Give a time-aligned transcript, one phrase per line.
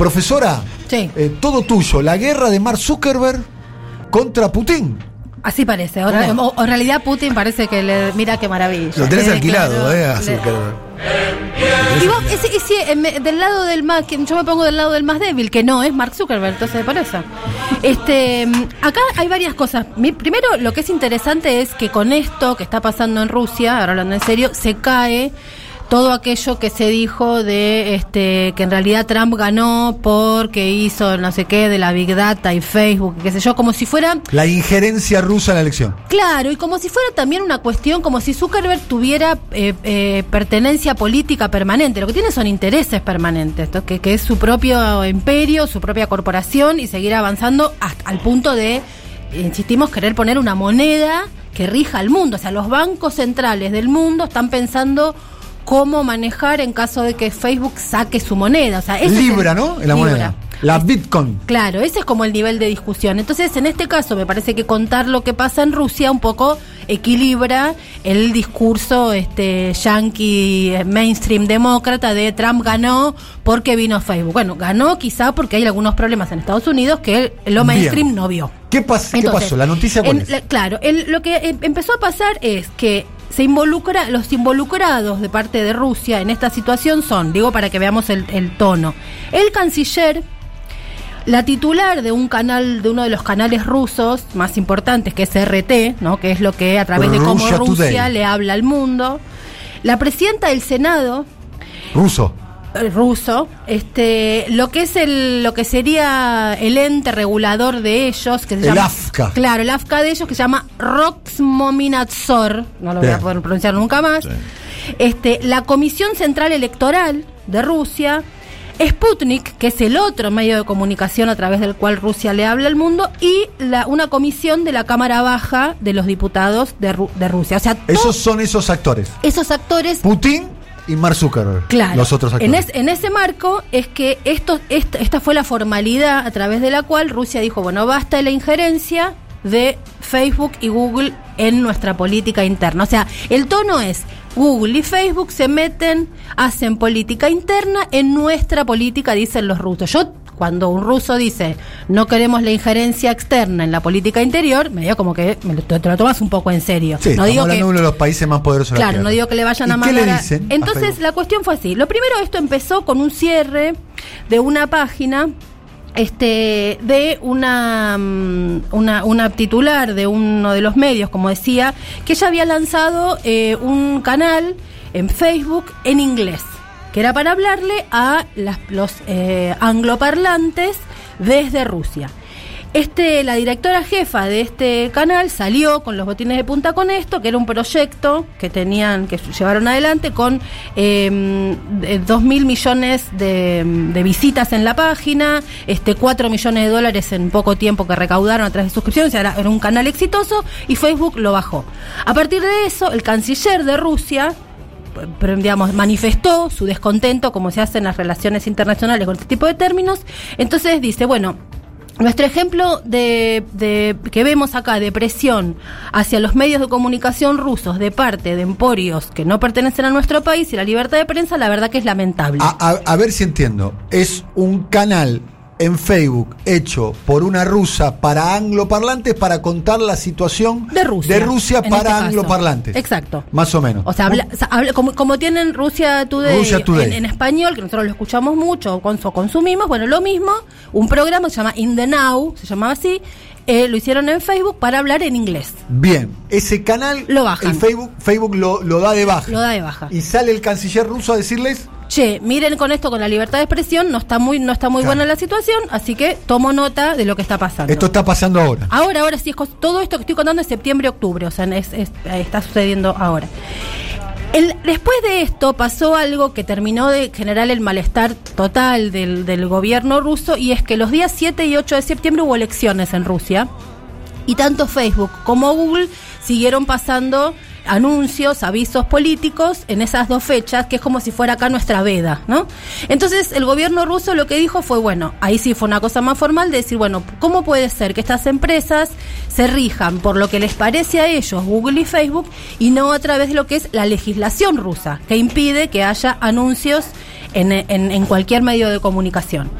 [0.00, 1.10] Profesora, Sí.
[1.14, 3.42] eh, todo tuyo, la guerra de Mark Zuckerberg
[4.10, 4.98] contra Putin.
[5.42, 6.02] Así parece.
[6.02, 8.10] O, o en realidad Putin parece que le.
[8.14, 8.92] Mira qué maravilla.
[8.96, 10.06] Lo tenés Le alquilado, ¿eh?
[10.06, 10.74] A le- Zuckerberg.
[12.02, 14.92] Y vos, ese- ese, en me- del lado del más, yo me pongo del lado
[14.92, 17.18] del más débil, que no es Mark Zuckerberg, entonces por eso.
[17.82, 18.48] Este,
[18.80, 19.84] acá hay varias cosas.
[20.16, 23.92] Primero, lo que es interesante es que con esto que está pasando en Rusia, ahora
[23.92, 25.30] hablando en serio, se cae
[25.90, 31.32] todo aquello que se dijo de este que en realidad Trump ganó porque hizo no
[31.32, 34.46] sé qué de la Big Data y Facebook, qué sé yo, como si fuera La
[34.46, 35.96] injerencia rusa en la elección.
[36.08, 40.94] Claro, y como si fuera también una cuestión, como si Zuckerberg tuviera eh, eh, pertenencia
[40.94, 42.00] política permanente.
[42.00, 46.06] Lo que tiene son intereses permanentes, esto, que, que es su propio imperio, su propia
[46.06, 48.80] corporación y seguir avanzando hasta al punto de,
[49.34, 52.36] insistimos, querer poner una moneda que rija al mundo.
[52.36, 55.16] O sea, los bancos centrales del mundo están pensando
[55.64, 58.78] cómo manejar en caso de que Facebook saque su moneda.
[58.78, 59.76] O sea, es Libra, ¿no?
[59.78, 59.96] La Libra.
[59.96, 60.34] moneda.
[60.62, 61.40] La Bitcoin.
[61.46, 63.18] Claro, ese es como el nivel de discusión.
[63.18, 66.58] Entonces, en este caso, me parece que contar lo que pasa en Rusia un poco
[66.86, 74.34] equilibra el discurso este yankee eh, mainstream demócrata de Trump ganó porque vino Facebook.
[74.34, 78.16] Bueno, ganó quizá porque hay algunos problemas en Estados Unidos que lo mainstream Bien.
[78.16, 78.50] no vio.
[78.70, 79.56] ¿Qué, pas- qué pasó?
[79.56, 80.28] ¿La noticia cuál en- es?
[80.28, 85.20] la- claro, el- lo que eh, empezó a pasar es que se involucra, los involucrados
[85.20, 88.94] de parte de Rusia en esta situación son, digo para que veamos el, el tono,
[89.32, 90.22] el canciller,
[91.26, 95.34] la titular de un canal, de uno de los canales rusos más importantes, que es
[95.34, 96.18] RT, ¿no?
[96.18, 98.12] que es lo que a través de cómo Rusia Today.
[98.12, 99.20] le habla al mundo,
[99.82, 101.24] la presidenta del Senado,
[101.94, 102.34] Ruso.
[102.74, 108.42] Eh, ruso, este, lo que es el, lo que sería el ente regulador de ellos,
[108.46, 109.30] que se El llama, AFCA.
[109.32, 113.74] claro, el AFCA de ellos que se llama Roxmominatsor, no lo voy a poder pronunciar
[113.74, 114.26] nunca más,
[114.98, 118.22] este, la Comisión Central Electoral de Rusia,
[118.82, 122.66] Sputnik, que es el otro medio de comunicación a través del cual Rusia le habla
[122.66, 127.10] al mundo, y la, una comisión de la Cámara Baja de los diputados de, Ru-
[127.16, 127.58] de Rusia.
[127.58, 129.10] O sea, Esos son esos actores.
[129.22, 130.48] esos actores Putin
[130.86, 131.66] y Mark Zuckerberg.
[131.68, 131.96] Claro.
[131.96, 132.48] Los otros actores.
[132.52, 136.60] En, es- en ese marco es que esto, esta, esta fue la formalidad a través
[136.60, 139.14] de la cual Rusia dijo, bueno, basta de la injerencia
[139.44, 142.84] de Facebook y Google en nuestra política interna.
[142.84, 144.02] O sea, el tono es,
[144.36, 149.90] Google y Facebook se meten, hacen política interna en nuestra política, dicen los rusos.
[149.92, 151.54] Yo, cuando un ruso dice,
[151.88, 155.60] no queremos la injerencia externa en la política interior, me digo como que me lo-
[155.62, 156.96] te, lo tomas un poco en serio.
[156.98, 159.10] Sí, no digo hablando que, uno de los países más poderosos de la Claro, no
[159.10, 160.06] digo que le vayan ¿Y a qué mandar.
[160.06, 160.46] le dicen?
[160.50, 161.74] a Entonces, la cuestión fue así.
[161.74, 163.74] Lo primero, esto empezó con un cierre
[164.30, 165.28] de una página.
[165.94, 171.74] Este, de una, mm, una, una titular de uno de los medios, como decía,
[172.04, 174.54] que ella había lanzado eh, un canal
[174.92, 176.42] en Facebook en inglés,
[176.92, 178.24] que era para hablarle a
[178.68, 180.76] los eh, angloparlantes
[181.18, 182.10] desde Rusia.
[182.72, 187.20] Este, la directora jefa de este canal salió con los botines de punta con esto,
[187.20, 190.40] que era un proyecto que tenían, que llevaron adelante con
[190.76, 191.56] eh,
[192.06, 193.64] dos mil millones de,
[194.04, 198.50] visitas en la página, este 4 millones de dólares en poco tiempo que recaudaron a
[198.50, 201.64] través de suscripciones, era, era un canal exitoso y Facebook lo bajó.
[202.06, 204.32] A partir de eso, el canciller de Rusia,
[205.36, 209.54] digamos, manifestó su descontento, como se hace en las relaciones internacionales con este tipo de
[209.54, 210.00] términos.
[210.38, 211.36] Entonces dice, bueno,
[211.98, 213.44] nuestro ejemplo de,
[214.10, 215.56] que vemos acá de presión
[215.92, 220.22] hacia los medios de comunicación rusos de parte de emporios que no pertenecen a nuestro
[220.22, 222.40] país y la libertad de prensa, la verdad que es lamentable.
[222.42, 223.74] A ver si entiendo.
[223.90, 225.20] Es un canal
[225.60, 231.14] en Facebook hecho por una rusa para angloparlantes para contar la situación de Rusia.
[231.14, 232.76] de Rusia para este angloparlantes.
[232.76, 233.22] Exacto.
[233.30, 233.82] Más o menos.
[233.86, 236.86] O sea, habla- habla- como, como tienen Rusia Today, Today.
[236.86, 240.32] En, en español, que nosotros lo escuchamos mucho, cons- consumimos, bueno, lo mismo,
[240.72, 243.00] un programa que se llama In the Now, se llamaba así,
[243.50, 245.48] eh, lo hicieron en Facebook para hablar en inglés.
[245.68, 247.50] Bien, ese canal, Lo bajan.
[247.50, 249.30] el Facebook, Facebook lo, lo da de baja.
[249.30, 249.88] Lo da de baja.
[249.90, 253.44] Y sale el canciller ruso a decirles, Che, miren con esto, con la libertad de
[253.44, 254.96] expresión, no está muy, no está muy Claro.
[254.96, 257.72] buena la situación, así que tomo nota de lo que está pasando.
[257.72, 258.68] esto está pasando ahora.
[258.70, 261.90] Ahora, ahora sí, es todo esto que estoy contando es septiembre-octubre, o sea, es- es-
[262.04, 263.26] está sucediendo ahora.
[264.32, 269.46] El- después de esto pasó algo que terminó de generar el malestar total del, del
[269.48, 273.04] gobierno ruso y es que los días 7 y 8 de septiembre hubo elecciones en
[273.04, 273.48] Rusia
[274.26, 275.88] y tanto Facebook como Google
[276.22, 277.34] siguieron pasando
[277.70, 282.20] anuncios, avisos políticos en esas dos fechas, que es como si fuera acá nuestra veda,
[282.26, 282.46] ¿no?
[282.88, 286.18] Entonces el gobierno ruso lo que dijo fue, bueno, ahí sí fue una cosa más
[286.18, 288.90] formal de decir, bueno, ¿cómo puede ser que estas empresas
[289.28, 292.28] se rijan por lo que les parece a ellos, Google y Facebook,
[292.58, 296.18] y no a través de lo que es la legislación rusa, que impide que haya
[296.20, 296.86] anuncios
[297.34, 299.50] en, cualquier medio de comunicación.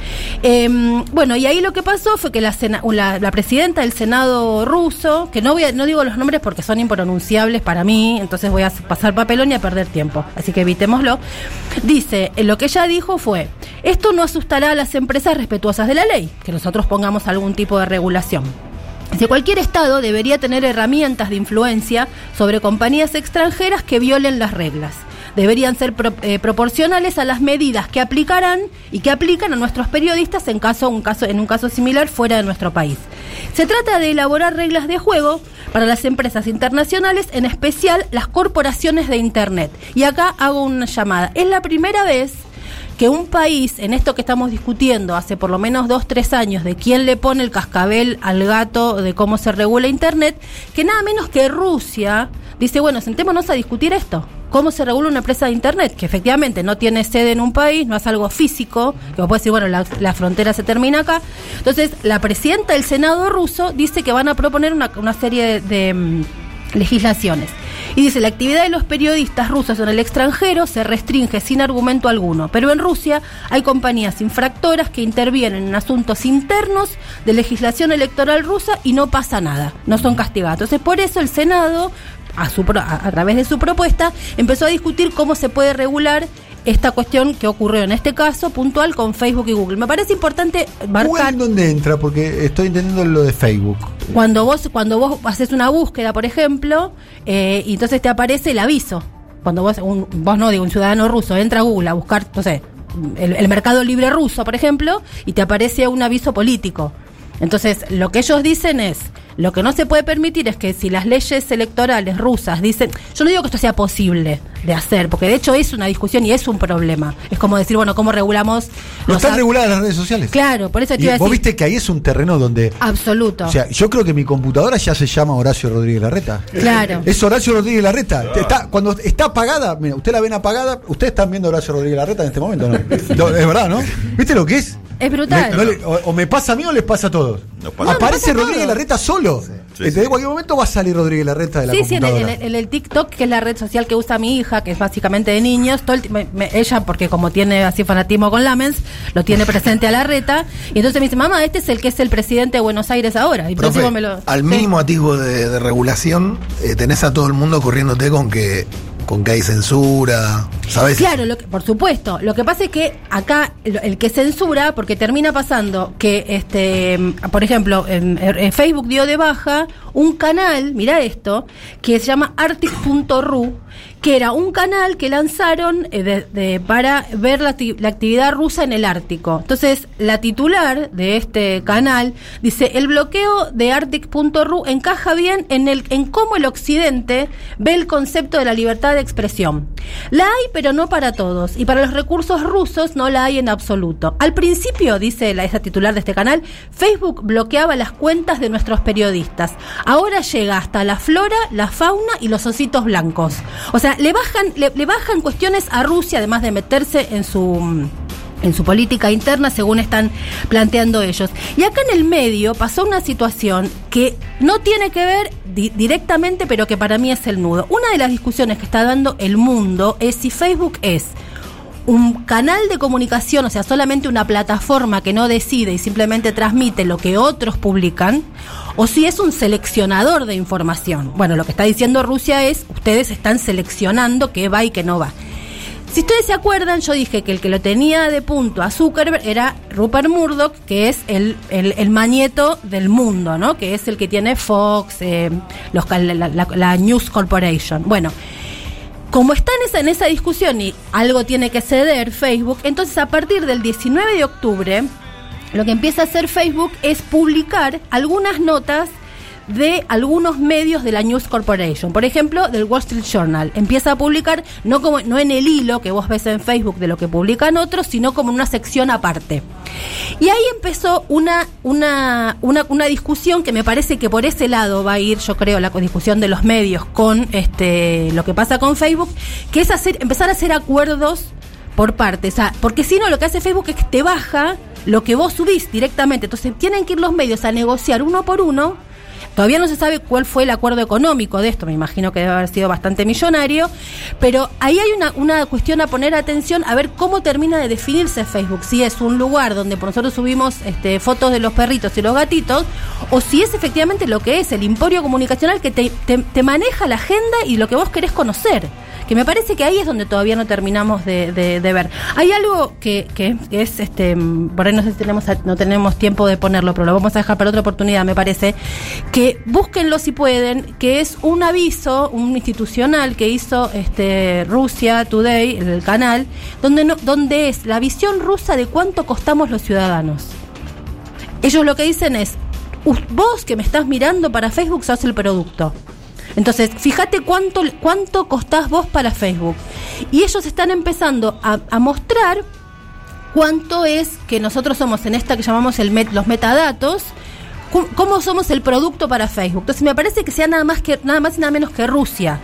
[0.43, 3.93] Em, bueno, y ahí lo que pasó fue que la, sena- la, la presidenta del
[3.93, 8.19] Senado ruso, que no voy a- no digo los nombres porque son impronunciables para mí,
[8.20, 11.19] entonces voy a pasar papelón y a perder tiempo, así que evitémoslo,
[11.82, 13.49] dice, eh, lo que ella dijo fue,
[13.82, 17.78] esto no asustará a las empresas respetuosas de la ley, que nosotros pongamos algún tipo
[17.78, 18.44] de regulación.
[19.12, 22.06] Dice, cualquier Estado debería tener herramientas de influencia
[22.38, 24.94] sobre compañías extranjeras que violen las reglas.
[25.40, 28.60] Deberían ser pro- eh, proporcionales a las medidas que aplicarán
[28.92, 32.37] y que aplican a nuestros periodistas en, caso, un caso, en un caso similar fuera
[32.37, 32.98] de nuestro país.
[33.54, 35.40] Se trata de elaborar reglas de juego
[35.72, 39.70] para las empresas internacionales, en especial las corporaciones de Internet.
[39.94, 41.31] Y acá hago una llamada.
[41.34, 42.34] Es la primera vez
[43.00, 46.64] que un país, en esto que estamos discutiendo hace por lo menos dos, tres años,
[46.64, 50.38] de quién le pone el cascabel al gato, de cómo se regula Internet,
[50.75, 54.26] que nada menos que Rusia dice, bueno, sentémonos a discutir esto.
[54.50, 55.97] ¿Cómo se regula una empresa de Internet?
[55.97, 59.44] Que efectivamente no tiene sede en un país, no es algo físico, que vos podés
[59.44, 61.23] decir, bueno, la, frontera se termina acá.
[61.56, 65.61] Entonces, la presidenta del Senado ruso dice que van a proponer una, una serie de...
[65.62, 66.25] de, mm,
[66.75, 67.50] legislaciones.
[67.96, 72.08] Y dice, la actividad de los periodistas rusos en el extranjero se restringe sin argumento
[72.08, 73.20] alguno, pero en Rusia
[73.50, 76.90] hay compañías infractoras que intervienen en asuntos internos
[77.25, 80.54] de legislación electoral rusa y no pasa nada, no son castigados.
[80.60, 81.90] Entonces, por eso el Senado,
[82.37, 86.28] a, su, a través de su propuesta, empezó a discutir cómo se puede regular
[86.64, 89.76] esta cuestión que ocurrió en este caso puntual con Facebook y Google.
[89.76, 91.36] Me parece importante marcar...
[91.36, 91.96] ¿dónde entra?
[91.96, 93.78] Porque estoy entendiendo lo de Facebook.
[94.12, 96.92] Cuando vos, cuando vos haces una búsqueda, por ejemplo,
[97.26, 99.02] eh, y entonces te aparece el aviso.
[99.42, 102.42] Cuando vos, un- vos no digo, un ciudadano ruso entra a Google a buscar, no
[102.42, 102.60] sé,
[103.16, 106.92] el, el mercado libre ruso, por ejemplo, y te aparece un aviso político.
[107.40, 108.98] Entonces, lo que ellos dicen es,
[109.40, 113.25] lo que no se puede permitir es que si las leyes electorales rusas dicen, yo
[113.25, 116.32] no digo que esto sea posible de hacer, porque de hecho es una discusión y
[116.32, 117.14] es un problema.
[117.31, 118.69] Es como decir, bueno, ¿cómo regulamos
[119.06, 120.31] No están a- reguladas las redes sociales.
[120.31, 121.40] Claro, por eso te Y iba a vos decir.
[121.42, 122.70] viste que ahí es un terreno donde.
[122.81, 123.46] Absoluto.
[123.46, 126.43] O sea, yo creo que mi computadora ya se llama Horacio Rodríguez Larreta.
[126.52, 127.00] Claro.
[127.06, 128.25] Es Horacio Rodríguez Larreta.
[128.36, 131.96] Está, cuando está apagada, mira, usted la ven apagada, ustedes están viendo a Horacio Rodríguez
[131.96, 132.69] Larreta en este momento.
[132.69, 132.76] No,
[133.28, 133.82] es verdad, ¿no?
[134.19, 134.76] ¿Viste lo que es?
[135.00, 135.50] Es brutal.
[135.50, 137.41] Me- no le- o, o me pasa a mí o les pasa a todos.
[137.76, 138.44] Pasa Aparece todos.
[138.47, 139.43] Rodríguez Larreta solo.
[139.76, 140.00] Sí, sí.
[140.06, 142.35] cualquier momento va a salir Rodríguez Larreta de la Sí, sí, en el, computadora.
[142.35, 144.73] en el- en el TikTok, que es la red social que usa mi hija, que
[144.73, 148.31] es básicamente de niños, todo el ti- me- me- ella, porque como tiene así fanatismo
[148.31, 148.76] con Lamens,
[149.14, 150.44] lo tiene presente a la reta,
[150.75, 153.17] y entonces me dice, mamá, este es el que es el presidente de Buenos Aires
[153.17, 153.49] ahora.
[153.49, 154.46] Y entonces Profe, me lo- al Sí.
[154.46, 158.67] mínimo atisbo de, de regulación, eh, tenés a todo el mundo corriéndote con que
[159.10, 160.96] con que hay censura, ¿sabes?
[160.98, 162.20] Claro, lo que- por supuesto.
[162.22, 166.96] Lo que pasa es que acá el que censura, porque termina pasando que, este,
[167.32, 168.20] por ejemplo, en,
[168.52, 171.44] Facebook dio de baja un canal, mira esto,
[171.82, 173.54] que se llama Arctic.ru,
[174.00, 178.73] que era un canal que lanzaron eh, de- para ver la, la actividad rusa en
[178.73, 179.38] el Ártico.
[179.43, 185.85] Entonces, la titular de este canal dice, el bloqueo de Arctic.ru encaja bien en, el,
[185.91, 187.29] en cómo el Occidente
[187.59, 189.69] ve el concepto de la libertad de expresión.
[190.11, 191.56] La hay, pero no para todos.
[191.59, 194.17] Y para los recursos rusos no la hay en absoluto.
[194.19, 198.81] Al principio, dice la, esa titular de este canal, Facebook bloqueaba las cuentas de nuestros
[198.81, 199.53] periodistas.
[199.85, 203.35] Ahora llega hasta la flora, la fauna y los ositos blancos.
[203.72, 207.88] O sea, le bajan, le, le bajan cuestiones a Rusia, además de meterse en su
[208.43, 210.11] en su política interna, según están
[210.49, 211.28] planteando ellos.
[211.58, 216.46] Y acá en el medio pasó una situación que no tiene que ver di- directamente,
[216.46, 217.67] pero que para mí es el nudo.
[217.69, 221.05] Una de las discusiones que está dando el mundo es si Facebook es
[221.87, 226.84] un canal de comunicación, o sea, solamente una plataforma que no decide y simplemente transmite
[226.84, 228.22] lo que otros publican,
[228.77, 231.13] o si es un seleccionador de información.
[231.17, 234.99] Bueno, lo que está diciendo Rusia es, ustedes están seleccionando qué va y qué no
[234.99, 235.13] va.
[235.93, 239.27] Si ustedes se acuerdan, yo dije que el que lo tenía de punto a Zuckerberg
[239.27, 241.91] era Rupert Murdoch, que es el, el, el
[242.63, 243.56] del mundo, ¿no?
[243.56, 245.31] Que es el que tiene Fox, eh,
[245.72, 247.82] los, la, la- la News Corporation.
[247.87, 248.13] Bueno,
[249.10, 253.06] como está en esa, en esa discusión y algo tiene que ceder Facebook, entonces a
[253.06, 254.84] partir del 19 de octubre,
[255.52, 258.88] lo que empieza a hacer Facebook es publicar algunas notas
[259.54, 261.92] de algunos medios de la News Corporation.
[261.92, 263.52] Por ejemplo, del Wall Street Journal.
[263.54, 266.86] Empieza a publicar no, como, no en el hilo que vos ves en Facebook de
[266.86, 269.42] lo que publican otros, sino como en una sección aparte.
[270.20, 274.84] Y ahí empezó una, una, una, una discusión que me parece que por ese lado
[274.84, 278.58] va a ir, yo creo, la discusión de los medios con este lo que pasa
[278.58, 279.08] con Facebook,
[279.50, 281.26] que es hacer, empezar a hacer acuerdos
[281.76, 282.34] por partes.
[282.34, 285.14] O sea, porque si no, lo que hace Facebook es que te baja lo que
[285.14, 286.26] vos subís directamente.
[286.26, 288.76] Entonces tienen que ir los medios a negociar uno por uno
[289.41, 292.32] Todavía no se sabe cuál fue el acuerdo económico de esto, me imagino que debe
[292.32, 293.70] haber sido bastante millonario,
[294.19, 298.27] pero ahí hay una, una cuestión a poner atención a ver cómo termina de definirse
[298.27, 302.03] Facebook, si es un lugar donde por nosotros subimos este, fotos de los perritos y
[302.03, 302.67] los gatitos,
[303.09, 306.87] o si es efectivamente lo que es el emporio comunicacional que te, te, te maneja
[306.87, 308.69] la agenda y lo que vos querés conocer
[309.10, 311.90] que me parece que ahí es donde todavía no terminamos de, de, de ver.
[312.14, 314.17] Hay algo que, que, es, este,
[314.55, 317.19] por ahí no sé si tenemos, no tenemos tiempo de ponerlo, pero lo vamos a
[317.19, 318.55] dejar para otra oportunidad, me parece,
[319.10, 325.56] que búsquenlo si pueden, que es un aviso, un institucional que hizo este, Rusia Today,
[325.56, 326.29] el canal,
[326.62, 330.29] donde, no, donde es la visión rusa de cuánto costamos los ciudadanos.
[331.43, 332.36] Ellos lo que dicen es,
[332.84, 335.72] vos que me estás mirando para Facebook sos el producto.
[336.37, 339.56] Entonces, fíjate cuánto, cuánto costás vos para Facebook.
[340.10, 342.44] Y ellos están empezando a, a mostrar
[343.34, 347.05] cuánto es que nosotros somos en esta que llamamos el met, los metadatos,
[347.94, 349.63] cómo somos el producto para Facebook.
[349.63, 352.41] Entonces me parece que sea nada más que nada más y nada menos que Rusia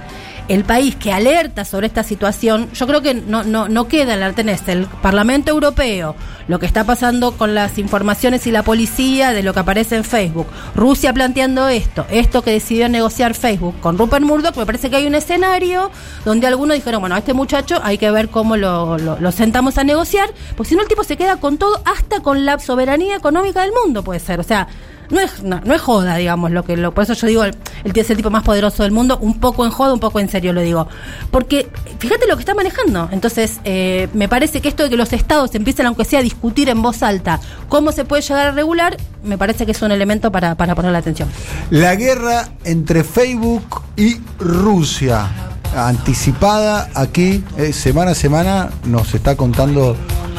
[0.49, 4.21] el país que alerta sobre esta situación, yo creo que no, no, no queda en
[4.21, 6.15] la el Parlamento Europeo,
[6.49, 10.05] lo que está pasando con las informaciones y la policía de lo que aparece en
[10.05, 14.97] Facebook, Rusia planteando esto, esto que decidió negociar Facebook con Rupert Murdoch, me parece que
[14.97, 15.91] hay un escenario
[16.25, 19.79] donde algunos dijeron, bueno, a este muchacho hay que ver cómo lo, lo, lo sentamos
[19.79, 23.17] a negociar, porque si no el tipo se queda con todo, hasta con la soberanía
[23.17, 24.69] económica del mundo puede ser, o sea,
[25.11, 27.55] no es, no, no, es joda, digamos, lo que lo, por eso yo digo, el,
[27.85, 30.29] el, es el tipo más poderoso del mundo, un poco en joda, un poco en
[30.29, 30.89] serio lo digo.
[31.31, 33.09] Porque fíjate lo que está manejando.
[33.13, 36.69] Entonces, eh, me parece que esto de que los estados empiecen, aunque sea, a discutir
[36.69, 40.31] en voz alta cómo se puede llegar a regular, me parece que es un elemento
[40.31, 41.29] para, para poner la atención.
[41.71, 45.29] La guerra entre Facebook y Rusia
[45.75, 49.97] anticipada aquí, eh, semana a semana, nos está contando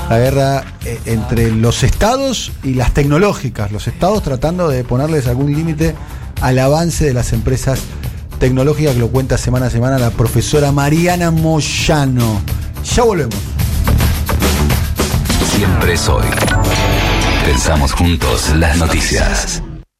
[0.09, 3.71] la guerra eh, entre los estados y las tecnológicas.
[3.71, 5.95] Los estados tratando de ponerles algún límite
[6.41, 7.81] al avance de las empresas
[8.39, 12.41] tecnológicas, que lo cuenta semana a semana la profesora Mariana Moyano.
[12.95, 13.35] Ya volvemos.
[15.55, 16.25] Siempre soy.
[17.45, 19.63] Pensamos juntos las noticias.